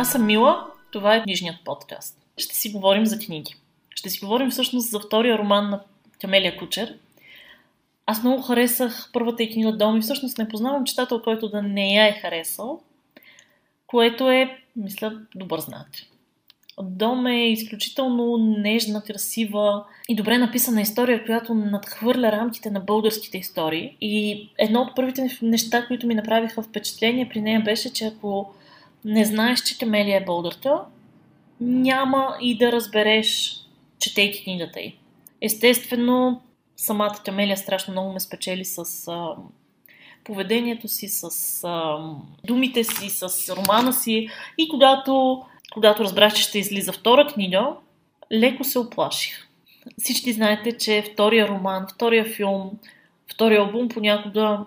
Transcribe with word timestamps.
Аз 0.00 0.12
съм 0.12 0.26
Мила. 0.26 0.66
Това 0.90 1.16
е 1.16 1.22
книжният 1.22 1.56
подкаст. 1.64 2.18
Ще 2.36 2.54
си 2.54 2.70
говорим 2.70 3.06
за 3.06 3.18
книги. 3.18 3.54
Ще 3.94 4.10
си 4.10 4.20
говорим 4.20 4.50
всъщност 4.50 4.90
за 4.90 5.00
втория 5.00 5.38
роман 5.38 5.70
на 5.70 5.80
Камелия 6.20 6.56
Кучер. 6.56 6.94
Аз 8.06 8.22
много 8.22 8.42
харесах 8.42 9.10
първата 9.12 9.42
и 9.42 9.52
книга 9.52 9.72
Дом 9.72 9.96
и 9.96 10.00
всъщност 10.00 10.38
не 10.38 10.48
познавам 10.48 10.84
читател, 10.84 11.22
който 11.22 11.48
да 11.48 11.62
не 11.62 11.94
я 11.94 12.08
е 12.08 12.18
харесал, 12.22 12.80
което 13.86 14.30
е, 14.30 14.58
мисля, 14.76 15.12
добър 15.34 15.60
знак. 15.60 15.88
Дом 16.82 17.26
е 17.26 17.50
изключително 17.50 18.36
нежна, 18.38 19.02
красива 19.02 19.84
и 20.08 20.14
добре 20.14 20.38
написана 20.38 20.80
история, 20.80 21.24
която 21.24 21.54
надхвърля 21.54 22.32
рамките 22.32 22.70
на 22.70 22.80
българските 22.80 23.38
истории. 23.38 23.96
И 24.00 24.48
едно 24.58 24.80
от 24.80 24.96
първите 24.96 25.38
неща, 25.42 25.86
които 25.86 26.06
ми 26.06 26.14
направиха 26.14 26.62
впечатление 26.62 27.28
при 27.28 27.40
нея 27.40 27.60
беше, 27.60 27.92
че 27.92 28.04
ако 28.04 28.54
не 29.04 29.24
знаеш, 29.24 29.62
че 29.62 29.78
Камелия 29.78 30.20
е 30.20 30.24
българка, 30.24 30.80
няма 31.60 32.36
и 32.40 32.58
да 32.58 32.72
разбереш, 32.72 33.56
четейки 33.98 34.44
книгата 34.44 34.80
й. 34.80 34.96
Естествено, 35.40 36.42
самата 36.76 37.16
Камелия 37.24 37.56
страшно 37.56 37.92
много 37.92 38.12
ме 38.12 38.20
спечели 38.20 38.64
с 38.64 39.08
а, 39.08 39.36
поведението 40.24 40.88
си, 40.88 41.08
с 41.08 41.24
а, 41.64 41.98
думите 42.44 42.84
си, 42.84 43.10
с 43.10 43.56
романа 43.56 43.92
си. 43.92 44.28
И 44.58 44.68
когато, 44.68 45.42
когато 45.72 46.04
разбрах, 46.04 46.34
че 46.34 46.42
ще 46.42 46.58
излиза 46.58 46.92
втора 46.92 47.26
книга, 47.26 47.74
леко 48.32 48.64
се 48.64 48.78
оплаших. 48.78 49.48
Всички 49.98 50.32
знаете, 50.32 50.78
че 50.78 51.04
втория 51.12 51.48
роман, 51.48 51.86
втория 51.94 52.24
филм, 52.24 52.70
втория 53.32 53.60
албум 53.60 53.88
понякога 53.88 54.58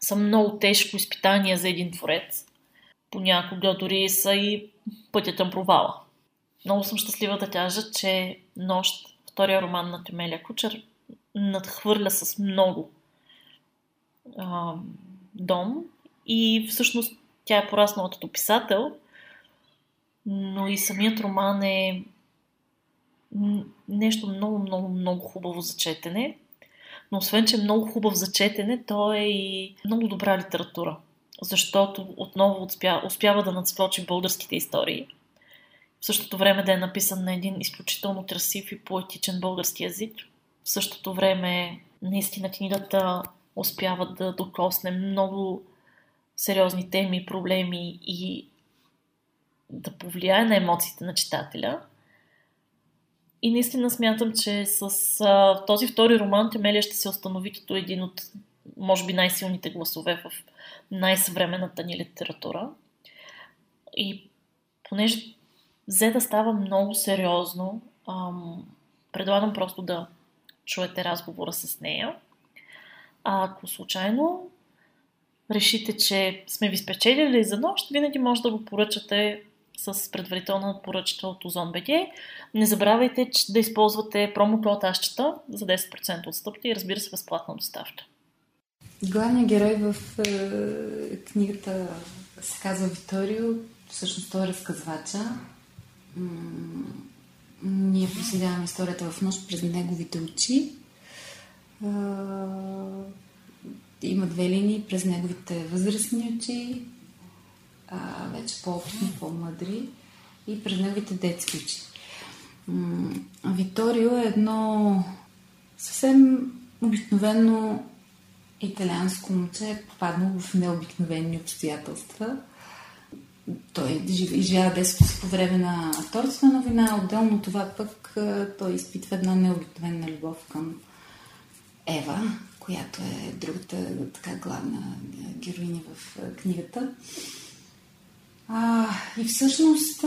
са 0.00 0.16
много 0.16 0.58
тежко 0.58 0.96
изпитания 0.96 1.56
за 1.56 1.68
един 1.68 1.90
творец 1.90 2.46
понякога 3.14 3.76
дори 3.80 4.08
са 4.08 4.34
и 4.34 4.66
пътя 5.12 5.36
към 5.36 5.50
провала. 5.50 6.00
Много 6.64 6.84
съм 6.84 6.98
щастлива 6.98 7.38
да 7.38 7.50
кажа, 7.50 7.80
че 7.92 8.38
Нощ, 8.56 9.16
втория 9.30 9.62
роман 9.62 9.90
на 9.90 10.04
Темелия 10.04 10.42
Кучер, 10.42 10.82
надхвърля 11.34 12.10
с 12.10 12.38
много 12.38 12.90
а, 14.38 14.74
дом 15.34 15.84
и 16.26 16.66
всъщност 16.70 17.18
тя 17.44 17.58
е 17.58 17.68
пораснала 17.68 18.10
като 18.10 18.32
писател, 18.32 18.92
но 20.26 20.68
и 20.68 20.78
самият 20.78 21.20
роман 21.20 21.62
е 21.62 22.02
нещо 23.88 24.26
много, 24.26 24.58
много, 24.58 24.88
много 24.88 25.20
хубаво 25.20 25.60
за 25.60 25.76
четене. 25.76 26.38
Но 27.12 27.18
освен, 27.18 27.46
че 27.46 27.56
е 27.56 27.62
много 27.62 27.86
хубав 27.86 28.14
за 28.14 28.32
четене, 28.32 28.84
то 28.84 29.12
е 29.12 29.24
и 29.24 29.74
много 29.84 30.08
добра 30.08 30.38
литература 30.38 30.96
защото 31.44 32.14
отново 32.16 32.64
успя, 32.64 33.02
успява 33.06 33.42
да 33.42 33.52
надскочи 33.52 34.06
българските 34.06 34.56
истории. 34.56 35.06
В 36.00 36.06
същото 36.06 36.36
време 36.36 36.62
да 36.62 36.72
е 36.72 36.76
написан 36.76 37.24
на 37.24 37.34
един 37.34 37.60
изключително 37.60 38.26
красив 38.28 38.72
и 38.72 38.80
поетичен 38.80 39.40
български 39.40 39.84
язик. 39.84 40.16
В 40.64 40.70
същото 40.70 41.14
време 41.14 41.80
наистина 42.02 42.50
книгата 42.50 43.22
успява 43.56 44.06
да 44.06 44.32
докосне 44.32 44.90
много 44.90 45.62
сериозни 46.36 46.90
теми, 46.90 47.26
проблеми 47.26 47.98
и 48.02 48.46
да 49.70 49.90
повлияе 49.90 50.44
на 50.44 50.56
емоциите 50.56 51.04
на 51.04 51.14
читателя. 51.14 51.80
И 53.42 53.50
наистина 53.50 53.90
смятам, 53.90 54.32
че 54.32 54.66
с 54.66 54.90
а, 55.20 55.64
този 55.66 55.86
втори 55.86 56.18
роман 56.18 56.50
Темелия 56.50 56.82
ще 56.82 56.96
се 56.96 57.08
установи 57.08 57.52
като 57.52 57.76
един 57.76 58.02
от, 58.02 58.22
може 58.76 59.06
би, 59.06 59.12
най-силните 59.12 59.70
гласове 59.70 60.22
в 60.24 60.32
най-съвременната 60.90 61.84
ни 61.84 61.98
литература. 61.98 62.70
И 63.96 64.30
понеже 64.88 65.34
взе 65.88 66.10
да 66.10 66.20
става 66.20 66.52
много 66.52 66.94
сериозно, 66.94 67.82
ам, 68.08 68.66
предлагам 69.12 69.52
просто 69.52 69.82
да 69.82 70.06
чуете 70.64 71.04
разговора 71.04 71.52
с 71.52 71.80
нея. 71.80 72.16
А 73.24 73.44
ако 73.44 73.66
случайно 73.66 74.50
решите, 75.50 75.96
че 75.96 76.44
сме 76.46 76.68
ви 76.68 76.76
спечелили 76.76 77.44
за 77.44 77.60
нощ, 77.60 77.90
винаги 77.90 78.18
може 78.18 78.42
да 78.42 78.50
го 78.50 78.64
поръчате 78.64 79.42
с 79.76 80.10
предварителна 80.10 80.80
поръчка 80.82 81.26
от 81.26 81.44
Озон 81.44 81.72
BG. 81.72 82.10
Не 82.54 82.66
забравяйте 82.66 83.30
да 83.48 83.58
използвате 83.58 84.32
промокод 84.34 84.84
Ашчета 84.84 85.34
за 85.48 85.66
10% 85.66 86.26
отстъпка 86.26 86.68
и 86.68 86.74
разбира 86.74 87.00
се 87.00 87.10
безплатна 87.10 87.56
доставка. 87.56 88.04
Главният 89.10 89.48
герой 89.48 89.74
в 89.74 89.96
е, 90.18 91.16
книгата 91.16 91.88
се 92.42 92.60
казва 92.62 92.86
Виторио, 92.86 93.44
всъщност 93.88 94.32
той 94.32 94.44
е 94.44 94.48
разказвача. 94.48 95.38
Ние 97.62 98.08
проследяваме 98.14 98.64
историята 98.64 99.10
в 99.10 99.22
нощ 99.22 99.48
през 99.48 99.62
неговите 99.62 100.20
очи. 100.20 100.72
Е, 101.84 101.86
има 104.02 104.26
две 104.26 104.48
линии 104.48 104.84
през 104.88 105.04
неговите 105.04 105.64
възрастни 105.64 106.36
очи, 106.38 106.82
а, 107.88 108.28
вече 108.28 108.62
по-опитни, 108.62 109.12
по-мъдри 109.20 109.88
и 110.46 110.64
през 110.64 110.78
неговите 110.78 111.14
детски 111.14 111.56
очи. 111.56 111.80
М- 112.68 113.14
Виторио 113.44 114.16
е 114.16 114.22
едно 114.22 115.04
съвсем 115.78 116.52
обикновено 116.82 117.84
италианско 118.64 119.32
момче 119.32 119.70
е 119.70 119.82
попаднал 119.88 120.40
в 120.40 120.54
необикновени 120.54 121.36
обстоятелства. 121.36 122.36
Той 123.72 123.92
детството 124.74 125.12
си 125.12 125.20
по 125.20 125.26
време 125.26 125.58
на 125.58 125.92
втората 126.08 126.32
война, 126.64 127.00
отделно 127.04 127.42
това 127.42 127.70
пък 127.76 128.14
той 128.58 128.72
изпитва 128.72 129.16
една 129.16 129.34
необикновена 129.34 130.08
любов 130.08 130.36
към 130.52 130.74
Ева, 131.86 132.32
която 132.58 133.02
е 133.02 133.32
другата 133.32 133.76
така 134.12 134.36
главна 134.36 134.96
героиня 135.38 135.80
в 135.94 136.18
книгата. 136.42 136.90
А, 138.48 138.86
и 139.18 139.24
всъщност 139.24 140.04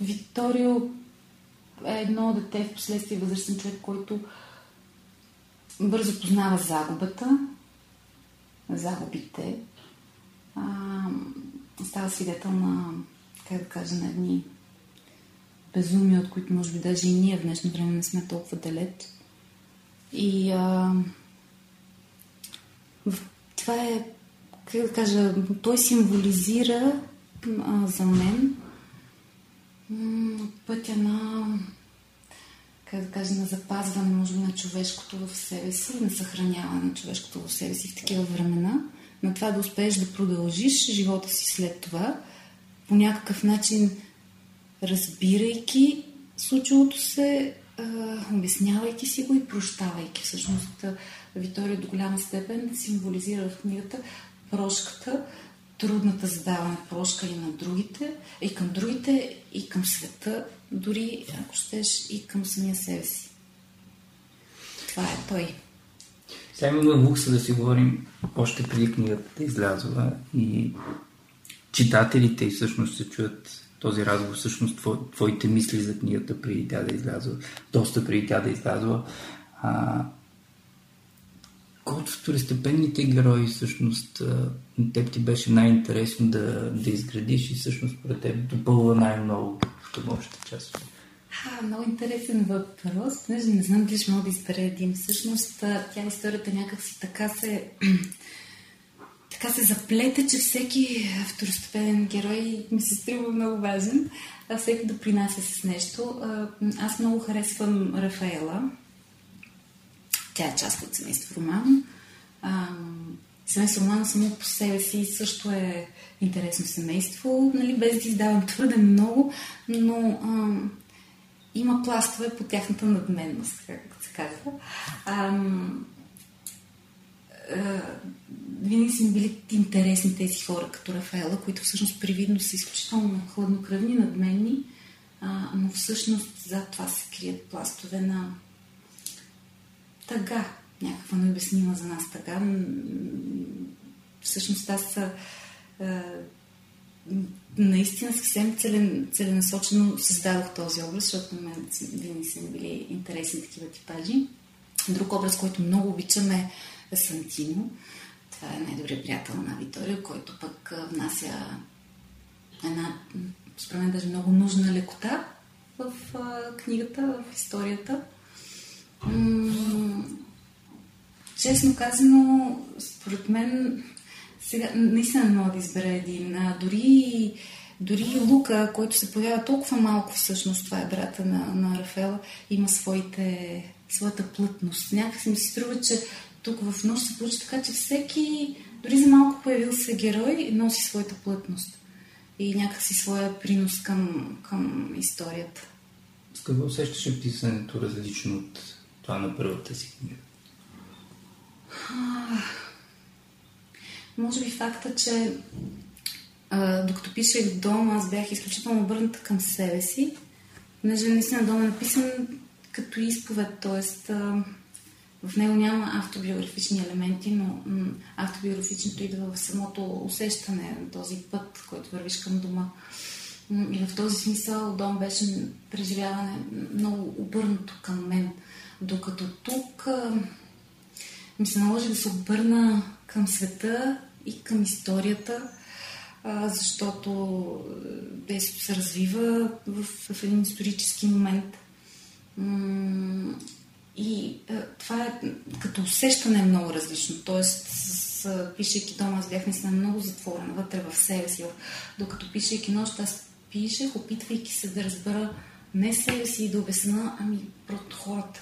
Викторио 0.00 0.90
е 1.86 2.00
едно 2.00 2.32
дете, 2.34 2.64
в 2.64 2.74
последствие 2.74 3.18
възрастен 3.18 3.56
човек, 3.58 3.78
който 3.82 4.20
бързо 5.80 6.20
познава 6.20 6.58
загубата, 6.58 7.38
загубите. 8.70 9.56
А, 10.56 11.02
става 11.84 12.10
свидетел 12.10 12.50
на, 12.50 12.90
как 13.48 13.58
да 13.58 13.68
кажа, 13.68 13.94
на 13.94 14.06
едни 14.06 14.44
безумия, 15.74 16.20
от 16.20 16.30
които 16.30 16.52
може 16.52 16.72
би 16.72 16.78
даже 16.78 17.08
и 17.08 17.12
ние 17.12 17.38
в 17.38 17.42
днешно 17.42 17.70
време 17.70 17.92
не 17.92 18.02
сме 18.02 18.26
толкова 18.28 18.56
далеч. 18.56 18.94
И 20.12 20.50
а, 20.50 20.92
това 23.56 23.74
е, 23.74 24.08
как 24.64 24.82
да 24.82 24.92
кажа, 24.92 25.34
той 25.62 25.78
символизира 25.78 27.00
а, 27.66 27.86
за 27.86 28.04
мен 28.06 28.56
пътя 30.66 30.96
на 30.96 31.44
как 32.94 33.04
да 33.04 33.10
кажа, 33.10 33.34
на 33.34 33.46
запазване, 33.46 34.14
може 34.14 34.32
би, 34.32 34.38
на 34.38 34.52
човешкото 34.52 35.26
в 35.26 35.36
себе 35.36 35.72
си, 35.72 35.92
на 36.00 36.10
съхраняване 36.10 36.84
на 36.84 36.94
човешкото 36.94 37.40
в 37.40 37.52
себе 37.52 37.74
си 37.74 37.88
в 37.88 37.94
такива 37.94 38.22
времена, 38.22 38.80
на 39.22 39.34
това 39.34 39.50
да 39.50 39.60
успееш 39.60 39.94
да 39.94 40.12
продължиш 40.12 40.90
живота 40.90 41.28
си 41.28 41.44
след 41.44 41.80
това, 41.80 42.16
по 42.88 42.94
някакъв 42.94 43.42
начин 43.42 43.90
разбирайки 44.82 46.04
случилото 46.36 47.00
се, 47.00 47.54
обяснявайки 48.32 49.06
си 49.06 49.22
го 49.22 49.34
и 49.34 49.44
прощавайки. 49.44 50.22
Всъщност, 50.22 50.84
Витория 51.36 51.80
до 51.80 51.88
голяма 51.88 52.18
степен 52.18 52.70
символизира 52.74 53.48
в 53.48 53.60
книгата 53.62 53.98
прошката, 54.50 55.24
трудната 55.78 56.26
задаване 56.26 56.76
прошка 56.90 57.26
и 57.26 57.34
на 57.34 57.48
другите, 57.48 58.12
и 58.40 58.54
към 58.54 58.68
другите, 58.68 59.36
и 59.52 59.68
към 59.68 59.84
света, 59.84 60.44
дори, 60.74 61.24
ако 61.40 61.54
щеш, 61.54 62.10
и 62.10 62.26
към 62.26 62.46
самия 62.46 62.74
себе 62.74 63.02
си. 63.04 63.30
Това 64.88 65.02
е 65.02 65.16
той. 65.28 65.54
Сега 66.54 66.70
имаме 66.70 67.08
лукса 67.08 67.30
да 67.30 67.40
си 67.40 67.52
говорим 67.52 68.06
още 68.36 68.62
преди 68.62 68.92
книгата 68.92 69.22
да 69.38 69.44
излязла 69.44 70.12
и 70.36 70.72
читателите 71.72 72.44
и 72.44 72.50
всъщност 72.50 72.96
се 72.96 73.10
чуят 73.10 73.64
този 73.78 74.06
разговор, 74.06 74.34
всъщност 74.34 74.78
твоите 75.12 75.48
мисли 75.48 75.80
за 75.80 75.98
книгата 75.98 76.40
преди 76.40 76.68
тя 76.68 76.82
да 76.82 76.94
излязва, 76.94 77.36
доста 77.72 78.04
преди 78.04 78.26
тя 78.26 78.40
да 78.40 78.50
излязва. 78.50 79.02
А, 79.62 80.04
от 81.86 82.08
второстепенните 82.08 83.04
герои 83.04 83.46
всъщност 83.46 84.22
на 84.78 84.92
теб 84.92 85.10
ти 85.10 85.18
беше 85.18 85.52
най-интересно 85.52 86.30
да, 86.30 86.70
да 86.70 86.90
изградиш 86.90 87.50
и 87.50 87.54
всъщност 87.54 87.96
пред 88.08 88.20
теб 88.20 88.48
допълва 88.48 88.94
най-много 88.94 89.60
в 90.00 90.12
общата 90.12 90.48
част? 90.48 90.78
А, 91.46 91.62
много 91.62 91.90
интересен 91.90 92.44
въпрос. 92.48 93.28
Не, 93.28 93.36
не 93.36 93.62
знам 93.62 93.84
дали 93.84 93.98
ще 93.98 94.10
мога 94.10 94.22
да 94.22 94.28
избера 94.28 94.60
един. 94.60 94.94
Всъщност, 94.94 95.64
тя 95.94 96.02
историята 96.08 96.54
някак 96.54 96.82
си 96.82 97.00
така 97.00 97.28
се... 97.28 97.70
така 99.30 99.50
се 99.50 99.62
заплете, 99.62 100.26
че 100.26 100.38
всеки 100.38 101.10
второстепенен 101.28 102.06
герой 102.06 102.66
ми 102.70 102.80
се 102.80 102.94
струва 102.94 103.32
много 103.32 103.60
важен, 103.60 104.10
а 104.48 104.58
всеки 104.58 104.86
да 104.86 104.98
принася 104.98 105.42
с 105.42 105.64
нещо. 105.64 106.20
Аз 106.80 106.98
много 106.98 107.18
харесвам 107.18 107.94
Рафаела. 107.94 108.70
Тя 110.34 110.44
е 110.44 110.56
част 110.56 110.82
от 110.82 110.94
семейство 110.94 111.40
Роман. 111.40 111.84
Семейство 113.54 113.84
Роман 113.84 114.06
само 114.06 114.30
по 114.30 114.44
себе 114.44 114.80
си 114.80 115.04
също 115.04 115.50
е 115.50 115.88
интересно 116.20 116.66
семейство, 116.66 117.52
нали, 117.54 117.76
без 117.76 118.02
да 118.02 118.08
издавам 118.08 118.46
твърде 118.46 118.76
много, 118.76 119.32
но 119.68 119.96
а, 120.22 120.60
има 121.54 121.82
пластове 121.84 122.36
по 122.36 122.44
тяхната 122.44 122.86
надменност, 122.86 123.62
както 123.66 124.04
се 124.04 124.12
казва. 124.12 124.52
А, 125.06 125.40
а, 127.56 127.82
винаги 128.62 128.92
са 128.92 129.02
ми 129.02 129.10
били 129.10 129.42
интересни 129.50 130.16
тези 130.16 130.40
хора, 130.40 130.70
като 130.72 130.94
Рафаела, 130.94 131.40
които 131.40 131.62
всъщност 131.62 132.00
привидно 132.00 132.40
са 132.40 132.56
изключително 132.56 133.20
хладнокръвни, 133.34 133.94
надменни, 133.94 134.58
а, 135.20 135.50
но 135.54 135.70
всъщност 135.70 136.28
зад 136.46 136.70
това 136.70 136.88
се 136.88 137.18
крият 137.18 137.42
пластове 137.42 138.00
на 138.00 138.34
тъга, 140.06 140.44
някаква 140.84 141.18
необяснима 141.18 141.74
за 141.74 141.84
нас 141.84 142.10
тъга. 142.10 142.40
Всъщност 144.20 144.70
аз 144.70 144.96
а, 144.96 145.12
наистина 147.58 148.12
съвсем 148.12 148.56
целен, 148.56 149.08
целенасочено 149.12 149.98
създадох 149.98 150.54
този 150.54 150.82
образ, 150.82 151.04
защото 151.04 151.34
на 151.34 151.40
мен 151.40 151.66
винаги 151.92 152.24
са 152.24 152.40
ми 152.40 152.48
били 152.48 152.86
интересни 152.90 153.42
такива 153.42 153.70
типажи. 153.70 154.26
Друг 154.88 155.12
образ, 155.12 155.38
който 155.38 155.62
много 155.62 155.88
обичам 155.88 156.30
е 156.30 156.50
Сантино. 156.94 157.70
Това 158.30 158.48
е 158.56 158.60
най-добрият 158.60 159.04
приятел 159.04 159.34
на 159.34 159.56
Витория, 159.60 160.02
който 160.02 160.38
пък 160.40 160.72
внася 160.92 161.58
една, 162.64 162.98
според 163.56 163.82
мен, 163.82 163.90
даже 163.90 164.06
много 164.06 164.30
нужна 164.30 164.72
лекота 164.72 165.24
в 165.78 165.92
книгата, 166.56 167.24
в 167.30 167.36
историята. 167.36 168.00
Честно 171.44 171.76
казано, 171.76 172.58
според 172.78 173.28
мен, 173.28 173.82
сега 174.40 174.70
наистина 174.74 175.24
не 175.24 175.30
мога 175.30 175.52
да 175.52 175.58
избера 175.58 175.88
един. 175.88 176.36
А, 176.36 176.58
дори, 176.60 177.32
дори 177.80 178.20
Лука, 178.28 178.72
който 178.74 178.98
се 178.98 179.12
появява 179.12 179.44
толкова 179.44 179.76
малко 179.76 180.12
всъщност, 180.12 180.64
това 180.64 180.80
е 180.80 180.88
брата 180.88 181.24
на, 181.24 181.54
на 181.54 181.78
Рафела, 181.78 182.18
има 182.50 182.68
своите, 182.68 183.64
своята 183.88 184.22
плътност. 184.22 184.92
Някак 184.92 185.26
ми 185.26 185.36
се 185.36 185.50
струва, 185.50 185.80
че 185.80 186.00
тук 186.42 186.60
в 186.62 186.84
нощ 186.84 187.06
се 187.06 187.18
получи 187.18 187.40
така, 187.40 187.62
че 187.62 187.72
всеки, 187.72 188.56
дори 188.82 188.98
за 188.98 189.06
малко 189.06 189.42
появил 189.42 189.72
се 189.72 189.96
герой, 189.96 190.50
носи 190.52 190.82
своята 190.82 191.14
плътност 191.14 191.78
и 192.38 192.54
някакси 192.54 192.94
своя 192.94 193.40
принос 193.40 193.82
към, 193.82 194.36
към 194.42 194.94
историята. 194.98 195.66
С 196.34 196.40
какво 196.40 196.64
усещаше 196.64 197.20
писането 197.20 197.80
различно 197.80 198.38
от 198.38 198.60
това 199.02 199.18
на 199.18 199.36
първата 199.36 199.74
си 199.74 199.96
книга? 199.98 200.16
Може 204.18 204.40
би 204.40 204.50
факта, 204.50 204.94
че 204.94 205.36
а, 206.50 206.82
докато 206.82 207.14
пишех 207.14 207.54
дом, 207.54 207.90
аз 207.90 208.10
бях 208.10 208.32
изключително 208.32 208.80
обърната 208.80 209.18
към 209.18 209.40
себе 209.40 209.82
си, 209.82 210.16
понеже 210.80 211.08
наистина 211.08 211.42
дом 211.42 211.62
е 211.62 211.66
написан 211.66 212.12
като 212.72 213.00
изповед, 213.00 213.58
т.е. 213.58 214.12
в 215.22 215.36
него 215.36 215.54
няма 215.54 215.92
автобиографични 215.94 216.78
елементи, 216.78 217.30
но 217.30 217.44
м- 217.66 217.86
автобиографичното 218.16 219.04
идва 219.04 219.32
в 219.32 219.38
самото 219.38 220.02
усещане 220.04 220.76
на 220.80 220.90
този 220.90 221.16
път, 221.16 221.64
който 221.70 221.90
вървиш 221.90 222.16
към 222.16 222.38
дома. 222.40 222.68
И 223.50 223.86
в 223.86 223.96
този 223.96 224.16
смисъл 224.16 224.76
дом 224.76 224.98
беше 224.98 225.24
преживяване 225.70 226.38
много 226.74 227.14
обърнато 227.18 227.74
към 227.82 228.08
мен. 228.08 228.30
Докато 228.80 229.24
тук 229.28 229.88
ми 231.38 231.46
се 231.46 231.58
наложи 231.58 231.88
да 231.88 231.96
се 231.96 232.08
обърна 232.08 232.82
към 233.06 233.28
света 233.28 233.98
и 234.26 234.42
към 234.42 234.62
историята, 234.62 235.48
защото 236.24 237.60
действието 238.10 238.64
се 238.64 238.76
развива 238.76 239.50
в, 239.66 239.84
в 239.84 240.22
един 240.22 240.42
исторически 240.42 241.06
момент. 241.06 241.56
И 243.96 244.36
това 244.78 245.04
е 245.04 245.20
като 245.60 245.82
усещане 245.82 246.38
е 246.38 246.42
много 246.42 246.74
различно. 246.74 247.16
Тоест, 247.24 247.66
с, 247.68 248.52
пишейки 248.56 248.94
дома, 248.94 249.18
аз 249.18 249.28
бях 249.28 249.46
наистина 249.46 249.72
много 249.72 250.00
затворена 250.00 250.54
вътре 250.54 250.84
в 250.90 250.96
себе 250.96 251.28
си. 251.28 251.44
Докато 251.98 252.32
пишейки 252.32 252.72
нощ, 252.72 253.00
аз 253.00 253.26
пишех, 253.50 253.96
опитвайки 253.96 254.52
се 254.52 254.68
да 254.68 254.84
разбера 254.84 255.34
не 255.74 255.92
себе 255.92 256.26
си 256.26 256.44
и 256.44 256.50
да 256.50 256.58
обясна, 256.58 257.16
ами 257.20 257.38
просто 257.66 257.96
хората 257.96 258.40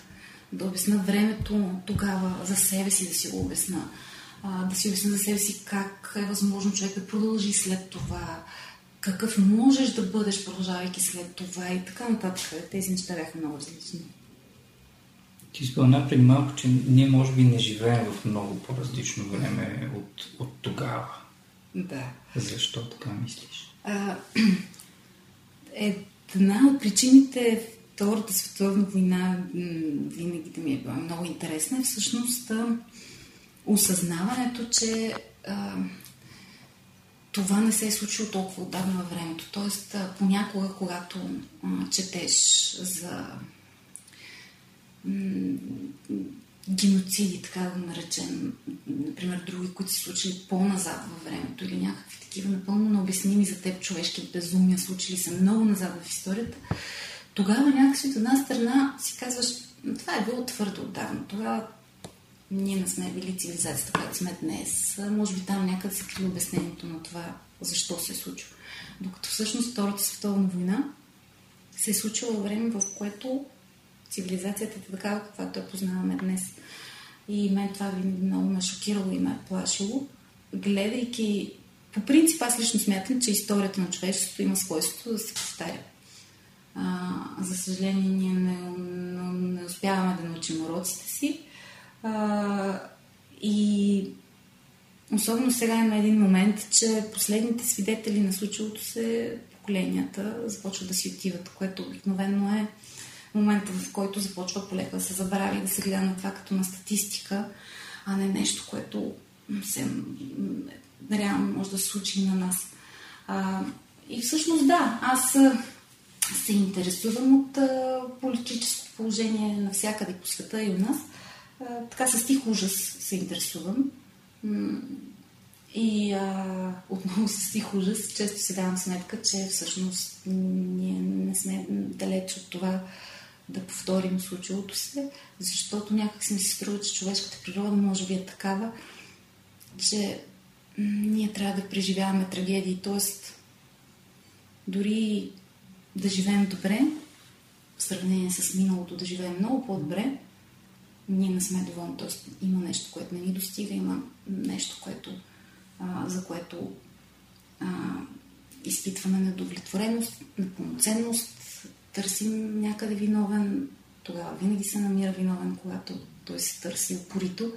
да 0.53 0.65
обясна 0.65 0.97
времето 0.97 1.71
тогава 1.87 2.35
за 2.45 2.57
себе 2.57 2.91
си, 2.91 3.09
да 3.09 3.15
си 3.15 3.29
го 3.29 3.41
обясна. 3.41 3.89
А, 4.43 4.65
да 4.65 4.77
си 4.77 4.89
обясна 4.89 5.11
за 5.11 5.19
себе 5.19 5.39
си 5.39 5.65
как 5.65 6.13
е 6.17 6.25
възможно 6.25 6.73
човек 6.73 6.95
да 6.95 7.07
продължи 7.07 7.53
след 7.53 7.91
това, 7.91 8.45
какъв 9.01 9.39
можеш 9.39 9.91
да 9.91 10.03
бъдеш, 10.03 10.45
продължавайки 10.45 11.01
след 11.01 11.35
това 11.35 11.69
и 11.69 11.85
така 11.85 12.09
нататък. 12.09 12.69
Тези 12.71 12.91
неща 12.91 13.15
бяха 13.15 13.39
много 13.39 13.57
различни. 13.57 14.01
Ти 15.53 15.67
спомена 15.67 16.09
преди 16.09 16.23
малко, 16.23 16.55
че 16.57 16.69
ние 16.89 17.11
може 17.11 17.33
би 17.33 17.45
не 17.45 17.59
живеем 17.59 18.05
в 18.05 18.25
много 18.25 18.59
по-различно 18.59 19.25
време 19.25 19.91
от, 19.97 20.27
от 20.39 20.53
тогава. 20.63 21.09
Да. 21.75 22.05
Защо 22.37 22.89
така 22.89 23.11
мислиш? 23.23 23.75
А, 23.85 24.17
една 26.35 26.61
от 26.75 26.81
причините 26.81 27.69
Втората 28.03 28.33
световна 28.33 28.85
война 28.85 29.39
винаги 29.55 30.51
да 30.51 30.61
ми 30.61 30.73
е 30.73 30.79
била 30.79 30.95
много 30.95 31.25
интересна 31.25 31.79
е 31.79 31.83
всъщност 31.83 32.53
осъзнаването, 33.67 34.69
че 34.71 35.15
а, 35.49 35.77
това 37.33 37.61
не 37.61 37.73
се 37.73 37.87
е 37.87 37.91
случило 37.91 38.29
толкова 38.29 38.63
отдавна 38.63 38.93
във 38.93 39.11
времето. 39.11 39.49
Тоест, 39.53 39.95
а, 39.95 40.15
понякога, 40.19 40.69
когато 40.79 41.19
а, 41.65 41.91
четеш 41.91 42.33
за 42.81 43.27
геноциди, 46.71 47.43
така 47.43 47.61
да 47.61 47.87
наречем, 47.87 48.53
например, 48.87 49.43
други, 49.47 49.75
които 49.75 49.93
се 49.93 50.01
случили 50.01 50.43
по-назад 50.49 51.01
във 51.11 51.25
времето 51.25 51.65
или 51.65 51.77
някакви 51.77 52.21
такива 52.21 52.51
напълно 52.51 52.91
необясними 52.91 53.45
за 53.45 53.61
теб 53.61 53.81
човешки 53.81 54.31
безумия, 54.33 54.79
случили 54.79 55.17
се 55.19 55.31
много 55.31 55.65
назад 55.65 56.03
в 56.03 56.11
историята, 56.11 56.59
тогава 57.35 57.71
някакси 57.71 58.09
от 58.09 58.17
една 58.17 58.45
страна 58.45 58.97
си 59.01 59.17
казваш, 59.17 59.47
това 59.99 60.17
е 60.17 60.25
било 60.25 60.47
твърдо 60.47 60.83
отдавна. 60.83 61.21
Тогава 61.29 61.67
ние 62.51 62.77
не 62.77 62.89
сме 62.89 63.11
били 63.11 63.39
цивилизацията, 63.39 63.93
която 63.93 64.17
сме 64.17 64.37
днес. 64.43 65.01
Може 65.11 65.35
би 65.35 65.41
там 65.41 65.67
някъде 65.67 65.95
се 65.95 66.05
крие 66.07 66.27
обяснението 66.27 66.87
на 66.87 67.03
това, 67.03 67.35
защо 67.61 67.99
се 67.99 68.13
е 68.13 68.15
случило. 68.15 68.51
Докато 69.01 69.29
всъщност 69.29 69.73
Втората 69.73 70.03
световна 70.03 70.49
война 70.55 70.85
се 71.77 71.91
е 71.91 71.95
случила 71.95 72.33
време, 72.33 72.71
в 72.71 72.83
което 72.99 73.45
цивилизацията 74.11 74.79
е 74.79 74.93
такава, 74.93 75.21
каквато 75.21 75.59
я 75.59 75.69
познаваме 75.69 76.17
днес. 76.17 76.43
И 77.29 77.51
мен 77.51 77.73
това 77.75 77.89
винаги 77.89 78.27
много 78.27 78.49
ме 78.49 78.61
шокирало 78.61 79.13
и 79.13 79.19
ме 79.19 79.31
е 79.31 79.49
плашило. 79.49 80.07
Гледайки, 80.55 81.53
по 81.93 82.01
принцип 82.01 82.43
аз 82.43 82.61
лично 82.61 82.81
смятам, 82.81 83.21
че 83.21 83.31
историята 83.31 83.81
на 83.81 83.91
човечеството 83.91 84.43
има 84.43 84.57
свойството 84.57 85.13
да 85.13 85.19
се 85.19 85.35
повтаря. 85.35 85.79
За 87.41 87.55
съжаление, 87.57 88.11
ние 88.11 88.35
не, 88.35 88.57
не, 88.79 89.33
не 89.33 89.65
успяваме 89.65 90.17
да 90.23 90.29
научим 90.29 90.65
уроците 90.65 91.09
си. 91.09 91.41
А, 92.03 92.81
и 93.43 94.09
особено 95.13 95.51
сега 95.51 95.75
има 95.75 95.97
един 95.97 96.21
момент, 96.21 96.69
че 96.71 97.05
последните 97.13 97.67
свидетели 97.67 98.21
на 98.21 98.33
случилото 98.33 98.85
се 98.85 99.39
поколенията 99.53 100.37
започват 100.47 100.89
да 100.89 100.95
си 100.95 101.15
отиват, 101.17 101.49
което 101.49 101.83
обикновено 101.83 102.55
е 102.55 102.67
момента, 103.35 103.73
в 103.73 103.93
който 103.93 104.21
започва 104.21 104.69
полека 104.69 104.97
да 104.97 105.03
се 105.03 105.15
забравя 105.15 105.57
и 105.57 105.61
да 105.61 105.69
се 105.69 105.83
гледа 105.83 106.01
на 106.01 106.17
това 106.17 106.31
като 106.31 106.55
на 106.55 106.65
статистика, 106.65 107.49
а 108.07 108.17
не 108.17 108.29
нещо, 108.29 108.67
което 108.71 109.13
се, 109.63 109.87
реално 111.13 111.53
може 111.53 111.71
да 111.71 111.79
се 111.79 111.85
случи 111.85 112.27
на 112.27 112.35
нас. 112.35 112.57
А, 113.27 113.61
и 114.09 114.23
всъщност 114.23 114.67
да, 114.67 115.01
аз 115.03 115.37
се 116.45 116.53
интересувам 116.53 117.41
от 117.41 117.59
политическото 118.21 118.97
положение 118.97 119.57
навсякъде 119.57 120.13
по 120.13 120.27
света 120.27 120.63
и 120.63 120.71
у 120.71 120.79
нас. 120.79 120.97
Така 121.91 122.07
с 122.07 122.27
тих 122.27 122.47
ужас 122.47 122.97
се 123.01 123.17
интересувам. 123.17 123.91
И 125.75 126.13
а, 126.13 126.75
отново 126.89 127.29
с 127.29 127.53
тих 127.53 127.75
ужас 127.75 127.99
често 128.17 128.41
си 128.41 128.55
давам 128.55 128.77
сметка, 128.79 129.23
че 129.23 129.49
всъщност 129.51 130.23
ние 130.27 131.01
не 131.01 131.35
сме 131.35 131.67
далеч 131.71 132.37
от 132.37 132.51
това 132.51 132.81
да 133.49 133.61
повторим 133.61 134.21
случилото 134.21 134.77
се, 134.77 135.11
защото 135.39 135.95
някак 135.95 136.25
си 136.25 136.35
ми 136.35 136.41
се 136.41 136.55
струва, 136.55 136.81
че 136.81 136.95
човешката 136.95 137.37
природа 137.45 137.77
може 137.77 138.07
би 138.07 138.15
е 138.15 138.27
такава, 138.27 138.73
че 139.79 140.21
ние 140.79 141.33
трябва 141.33 141.63
да 141.63 141.69
преживяваме 141.69 142.27
трагедии, 142.31 142.81
т.е. 142.83 143.01
дори 144.69 145.31
да 145.97 146.09
живеем 146.09 146.47
добре, 146.47 146.81
в 147.79 147.83
сравнение 147.83 148.31
с 148.31 148.55
миналото 148.55 148.97
да 148.97 149.05
живеем 149.05 149.37
много 149.39 149.67
по-добре, 149.67 150.19
ние 151.09 151.31
не 151.31 151.41
сме 151.41 151.63
доволни. 151.63 151.97
Т.е. 151.97 152.09
има 152.47 152.61
нещо, 152.61 152.91
което 152.93 153.15
не 153.15 153.21
ни 153.21 153.33
достига, 153.33 153.75
има 153.75 154.03
нещо, 154.27 154.81
което, 154.83 155.11
а, 155.79 156.09
за 156.09 156.25
което 156.25 156.73
а, 157.61 157.67
изпитваме 158.65 159.19
недовлетвореност, 159.19 160.23
непълноценност, 160.39 161.67
търсим 161.93 162.61
някъде 162.61 162.95
виновен, 162.95 163.69
тогава 164.03 164.37
винаги 164.37 164.65
се 164.65 164.79
намира 164.79 165.13
виновен, 165.13 165.57
когато 165.57 166.01
той 166.25 166.41
се 166.41 166.61
търси 166.61 166.95
упорито. 166.95 167.53